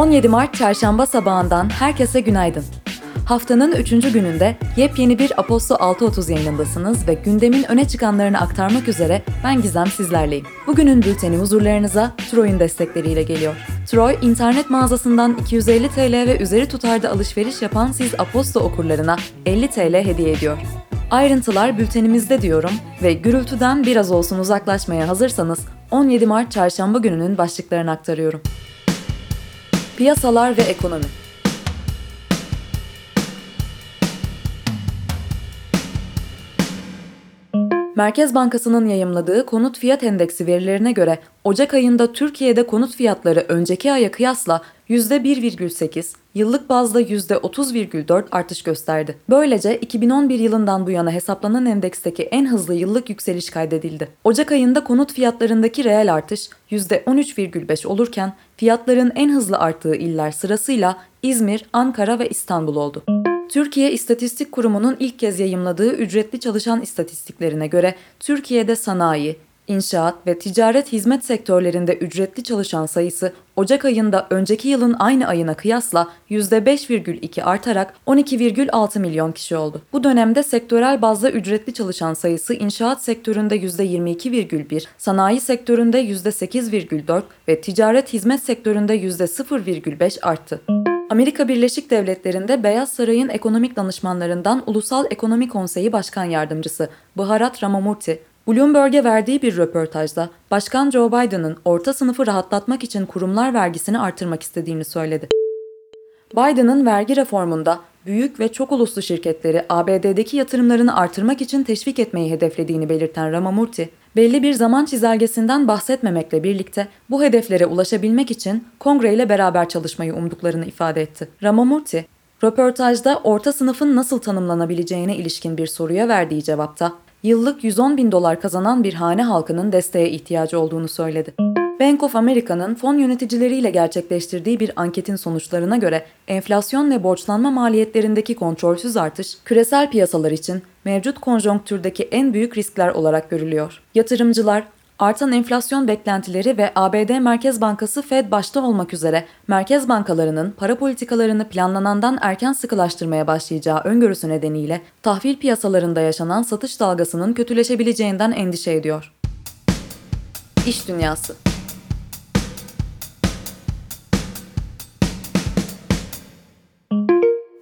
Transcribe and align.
17 0.00 0.28
Mart 0.28 0.54
Çarşamba 0.54 1.06
sabahından 1.06 1.70
herkese 1.70 2.20
günaydın. 2.20 2.64
Haftanın 3.24 3.72
3. 3.72 3.90
gününde 3.90 4.56
yepyeni 4.76 5.18
bir 5.18 5.40
Aposto 5.40 5.74
6.30 5.74 6.32
yayınındasınız 6.32 7.08
ve 7.08 7.14
gündemin 7.14 7.70
öne 7.70 7.88
çıkanlarını 7.88 8.40
aktarmak 8.40 8.88
üzere 8.88 9.22
ben 9.44 9.62
Gizem 9.62 9.86
sizlerleyim. 9.86 10.46
Bugünün 10.66 11.02
bülteni 11.02 11.36
huzurlarınıza 11.36 12.12
Troy'un 12.30 12.60
destekleriyle 12.60 13.22
geliyor. 13.22 13.54
Troy, 13.86 14.16
internet 14.22 14.70
mağazasından 14.70 15.36
250 15.40 15.88
TL 15.88 16.12
ve 16.12 16.38
üzeri 16.38 16.68
tutarda 16.68 17.10
alışveriş 17.10 17.62
yapan 17.62 17.92
siz 17.92 18.14
Aposto 18.18 18.60
okurlarına 18.60 19.16
50 19.46 19.68
TL 19.68 19.94
hediye 19.94 20.32
ediyor. 20.32 20.58
Ayrıntılar 21.10 21.78
bültenimizde 21.78 22.42
diyorum 22.42 22.72
ve 23.02 23.12
gürültüden 23.12 23.84
biraz 23.84 24.10
olsun 24.10 24.38
uzaklaşmaya 24.38 25.08
hazırsanız 25.08 25.60
17 25.90 26.26
Mart 26.26 26.52
Çarşamba 26.52 26.98
gününün 26.98 27.38
başlıklarını 27.38 27.90
aktarıyorum. 27.90 28.42
Piyasalar 30.00 30.56
ve 30.56 30.62
ekonomi 30.62 31.04
Merkez 38.00 38.34
Bankası'nın 38.34 38.86
yayımladığı 38.86 39.46
konut 39.46 39.78
fiyat 39.78 40.02
endeksi 40.02 40.46
verilerine 40.46 40.92
göre 40.92 41.18
Ocak 41.44 41.74
ayında 41.74 42.12
Türkiye'de 42.12 42.66
konut 42.66 42.96
fiyatları 42.96 43.44
önceki 43.48 43.92
aya 43.92 44.10
kıyasla 44.10 44.62
%1,8, 44.90 46.14
yıllık 46.34 46.68
bazda 46.68 47.02
%30,4 47.02 48.24
artış 48.32 48.62
gösterdi. 48.62 49.16
Böylece 49.30 49.76
2011 49.78 50.38
yılından 50.38 50.86
bu 50.86 50.90
yana 50.90 51.10
hesaplanan 51.10 51.66
endeksteki 51.66 52.22
en 52.22 52.46
hızlı 52.46 52.74
yıllık 52.74 53.10
yükseliş 53.10 53.50
kaydedildi. 53.50 54.08
Ocak 54.24 54.52
ayında 54.52 54.84
konut 54.84 55.12
fiyatlarındaki 55.12 55.84
reel 55.84 56.14
artış 56.14 56.48
%13,5 56.70 57.86
olurken 57.86 58.32
fiyatların 58.56 59.12
en 59.14 59.32
hızlı 59.32 59.58
arttığı 59.58 59.94
iller 59.94 60.30
sırasıyla 60.30 60.96
İzmir, 61.22 61.64
Ankara 61.72 62.18
ve 62.18 62.28
İstanbul 62.28 62.76
oldu. 62.76 63.02
Türkiye 63.50 63.92
İstatistik 63.92 64.52
Kurumu'nun 64.52 64.96
ilk 65.00 65.18
kez 65.18 65.40
yayımladığı 65.40 65.92
ücretli 65.92 66.40
çalışan 66.40 66.80
istatistiklerine 66.82 67.66
göre 67.66 67.94
Türkiye'de 68.20 68.76
sanayi, 68.76 69.36
inşaat 69.66 70.26
ve 70.26 70.38
ticaret 70.38 70.92
hizmet 70.92 71.24
sektörlerinde 71.24 71.94
ücretli 71.94 72.42
çalışan 72.42 72.86
sayısı 72.86 73.32
Ocak 73.56 73.84
ayında 73.84 74.26
önceki 74.30 74.68
yılın 74.68 74.96
aynı 74.98 75.26
ayına 75.26 75.54
kıyasla 75.54 76.08
%5,2 76.30 77.42
artarak 77.42 77.94
12,6 78.06 78.98
milyon 78.98 79.32
kişi 79.32 79.56
oldu. 79.56 79.82
Bu 79.92 80.04
dönemde 80.04 80.42
sektörel 80.42 81.02
bazda 81.02 81.30
ücretli 81.30 81.74
çalışan 81.74 82.14
sayısı 82.14 82.54
inşaat 82.54 83.04
sektöründe 83.04 83.56
%22,1, 83.56 84.86
sanayi 84.98 85.40
sektöründe 85.40 86.04
%8,4 86.04 87.22
ve 87.48 87.60
ticaret 87.60 88.12
hizmet 88.12 88.42
sektöründe 88.42 88.96
%0,5 88.96 90.20
arttı. 90.20 90.60
Amerika 91.10 91.48
Birleşik 91.48 91.90
Devletleri'nde 91.90 92.62
Beyaz 92.62 92.92
Saray'ın 92.92 93.28
ekonomik 93.28 93.76
danışmanlarından 93.76 94.62
Ulusal 94.66 95.04
Ekonomi 95.10 95.48
Konseyi 95.48 95.92
Başkan 95.92 96.24
Yardımcısı 96.24 96.88
Bharat 97.16 97.62
Ramamurti, 97.62 98.22
Bloomberg'e 98.48 99.04
verdiği 99.04 99.42
bir 99.42 99.56
röportajda 99.56 100.30
Başkan 100.50 100.90
Joe 100.90 101.08
Biden'ın 101.08 101.56
orta 101.64 101.92
sınıfı 101.92 102.26
rahatlatmak 102.26 102.84
için 102.84 103.06
kurumlar 103.06 103.54
vergisini 103.54 103.98
artırmak 103.98 104.42
istediğini 104.42 104.84
söyledi. 104.84 105.28
Biden'ın 106.32 106.86
vergi 106.86 107.16
reformunda 107.16 107.80
büyük 108.06 108.40
ve 108.40 108.52
çok 108.52 108.72
uluslu 108.72 109.02
şirketleri 109.02 109.64
ABD'deki 109.68 110.36
yatırımlarını 110.36 110.96
artırmak 110.96 111.40
için 111.40 111.62
teşvik 111.64 111.98
etmeyi 111.98 112.30
hedeflediğini 112.30 112.88
belirten 112.88 113.32
Ramamurti, 113.32 113.90
belli 114.16 114.42
bir 114.42 114.52
zaman 114.52 114.84
çizelgesinden 114.84 115.68
bahsetmemekle 115.68 116.42
birlikte 116.42 116.88
bu 117.10 117.22
hedeflere 117.22 117.66
ulaşabilmek 117.66 118.30
için 118.30 118.64
kongre 118.78 119.14
ile 119.14 119.28
beraber 119.28 119.68
çalışmayı 119.68 120.14
umduklarını 120.14 120.66
ifade 120.66 121.02
etti. 121.02 121.28
Ramamurti, 121.42 122.06
röportajda 122.44 123.20
orta 123.24 123.52
sınıfın 123.52 123.96
nasıl 123.96 124.18
tanımlanabileceğine 124.18 125.16
ilişkin 125.16 125.58
bir 125.58 125.66
soruya 125.66 126.08
verdiği 126.08 126.42
cevapta, 126.42 126.92
yıllık 127.22 127.64
110 127.64 127.96
bin 127.96 128.12
dolar 128.12 128.40
kazanan 128.40 128.84
bir 128.84 128.94
hane 128.94 129.22
halkının 129.22 129.72
desteğe 129.72 130.10
ihtiyacı 130.10 130.60
olduğunu 130.60 130.88
söyledi. 130.88 131.34
Bank 131.80 132.02
of 132.02 132.16
America'nın 132.16 132.74
fon 132.74 132.98
yöneticileriyle 132.98 133.70
gerçekleştirdiği 133.70 134.60
bir 134.60 134.72
anketin 134.76 135.16
sonuçlarına 135.16 135.76
göre 135.76 136.04
enflasyon 136.28 136.90
ve 136.90 137.02
borçlanma 137.02 137.50
maliyetlerindeki 137.50 138.34
kontrolsüz 138.34 138.96
artış 138.96 139.38
küresel 139.44 139.90
piyasalar 139.90 140.30
için 140.30 140.62
mevcut 140.84 141.18
konjonktürdeki 141.18 142.02
en 142.02 142.34
büyük 142.34 142.56
riskler 142.58 142.88
olarak 142.88 143.30
görülüyor. 143.30 143.82
Yatırımcılar 143.94 144.64
artan 144.98 145.32
enflasyon 145.32 145.88
beklentileri 145.88 146.58
ve 146.58 146.72
ABD 146.74 147.18
Merkez 147.18 147.60
Bankası 147.60 148.02
Fed 148.02 148.30
başta 148.30 148.62
olmak 148.62 148.94
üzere 148.94 149.24
merkez 149.48 149.88
bankalarının 149.88 150.50
para 150.50 150.78
politikalarını 150.78 151.48
planlanandan 151.48 152.18
erken 152.20 152.52
sıkılaştırmaya 152.52 153.26
başlayacağı 153.26 153.80
öngörüsü 153.80 154.28
nedeniyle 154.28 154.80
tahvil 155.02 155.36
piyasalarında 155.36 156.00
yaşanan 156.00 156.42
satış 156.42 156.80
dalgasının 156.80 157.32
kötüleşebileceğinden 157.32 158.32
endişe 158.32 158.72
ediyor. 158.72 159.12
İş 160.66 160.88
Dünyası 160.88 161.36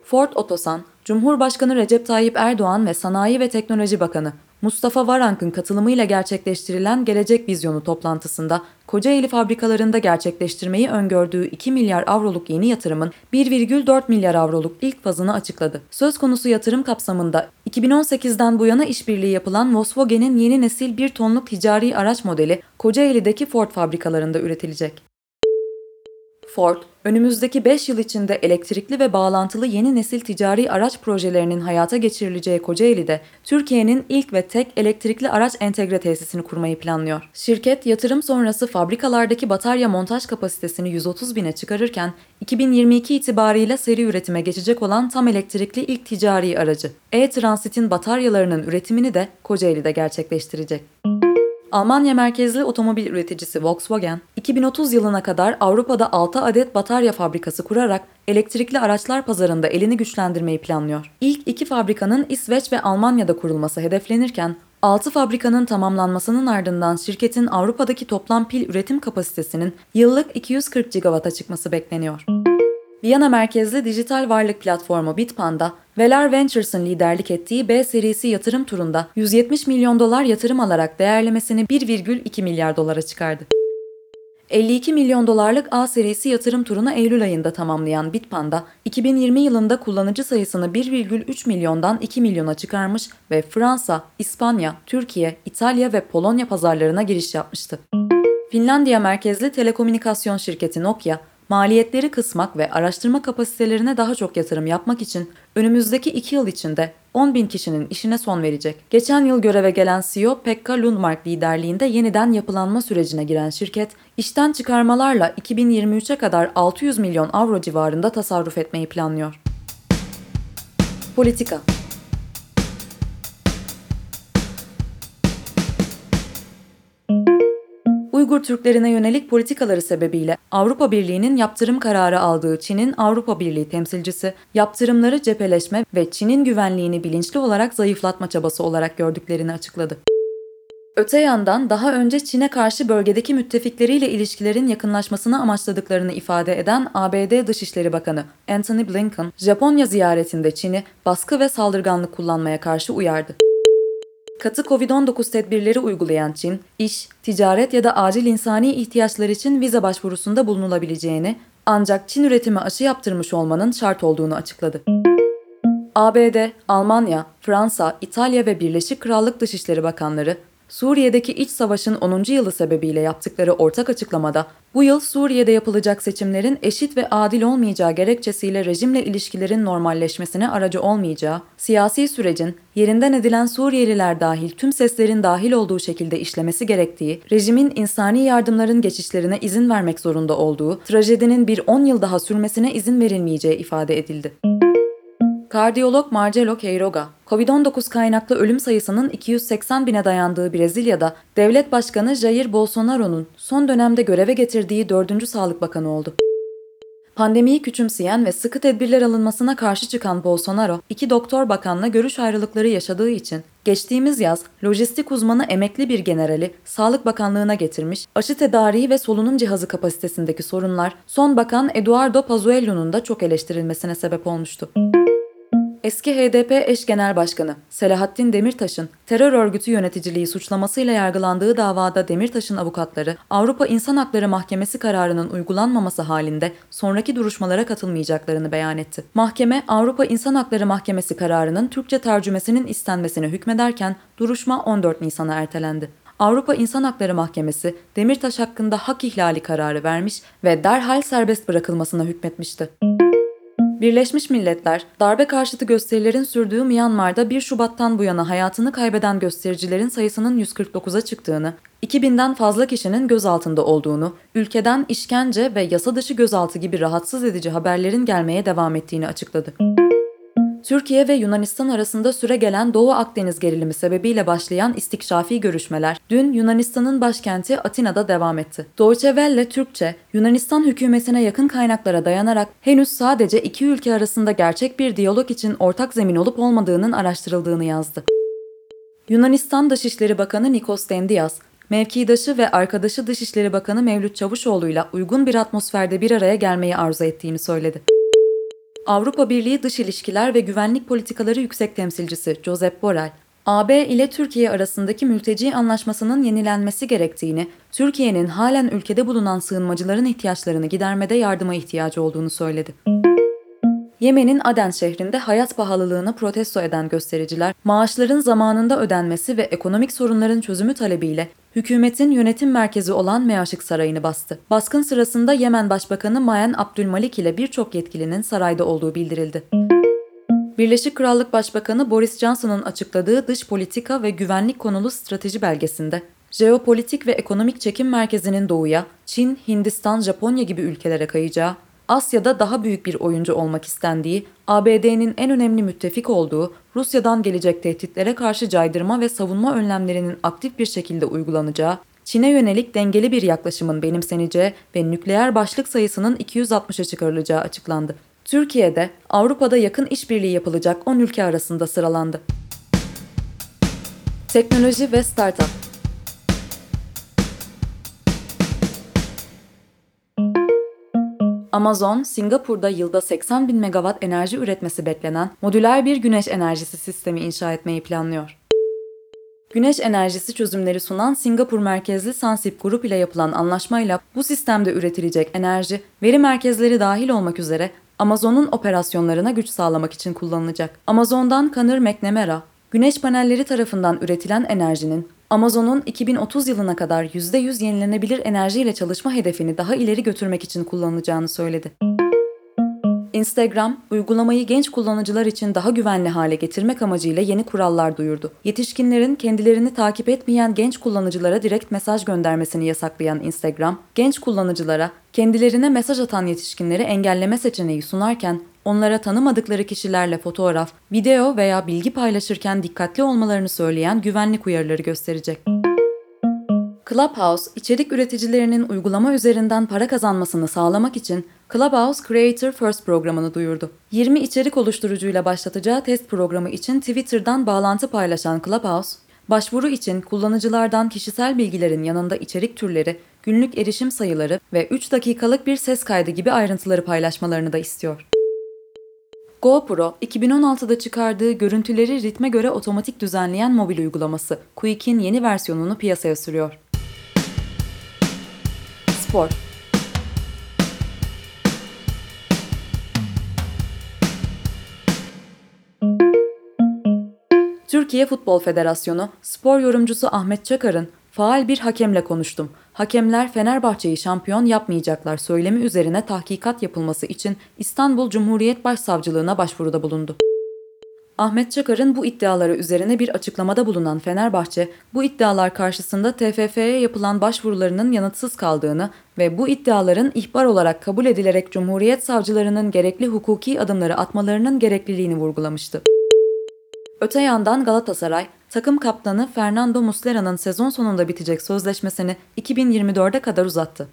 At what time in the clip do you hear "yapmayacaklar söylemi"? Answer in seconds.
474.44-475.60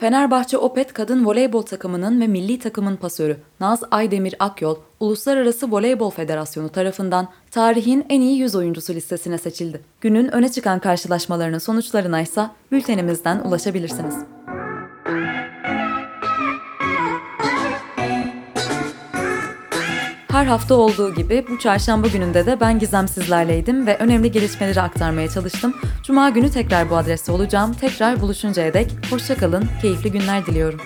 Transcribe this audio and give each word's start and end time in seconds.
Fenerbahçe 0.00 0.58
Opet 0.58 0.92
kadın 0.92 1.26
voleybol 1.26 1.62
takımının 1.62 2.20
ve 2.20 2.26
milli 2.26 2.58
takımın 2.58 2.96
pasörü 2.96 3.36
Naz 3.60 3.82
Aydemir 3.90 4.34
Akyol, 4.38 4.76
Uluslararası 5.00 5.72
Voleybol 5.72 6.10
Federasyonu 6.10 6.68
tarafından 6.68 7.28
tarihin 7.50 8.06
en 8.08 8.20
iyi 8.20 8.38
100 8.38 8.54
oyuncusu 8.54 8.94
listesine 8.94 9.38
seçildi. 9.38 9.80
Günün 10.00 10.34
öne 10.34 10.52
çıkan 10.52 10.78
karşılaşmalarının 10.78 11.58
sonuçlarına 11.58 12.20
ise 12.20 12.46
bültenimizden 12.72 13.40
ulaşabilirsiniz. 13.40 14.35
Her 20.36 20.46
hafta 20.46 20.74
olduğu 20.74 21.14
gibi 21.14 21.44
bu 21.50 21.58
çarşamba 21.58 22.06
gününde 22.06 22.46
de 22.46 22.60
ben 22.60 22.78
Gizem 22.78 23.08
sizlerleydim 23.08 23.86
ve 23.86 23.96
önemli 23.96 24.32
gelişmeleri 24.32 24.80
aktarmaya 24.80 25.28
çalıştım. 25.28 25.74
Cuma 26.02 26.30
günü 26.30 26.50
tekrar 26.50 26.90
bu 26.90 26.96
adreste 26.96 27.32
olacağım. 27.32 27.74
Tekrar 27.74 28.20
buluşuncaya 28.20 28.74
dek 28.74 28.92
hoşçakalın, 29.10 29.68
keyifli 29.82 30.12
günler 30.12 30.46
diliyorum. 30.46 30.80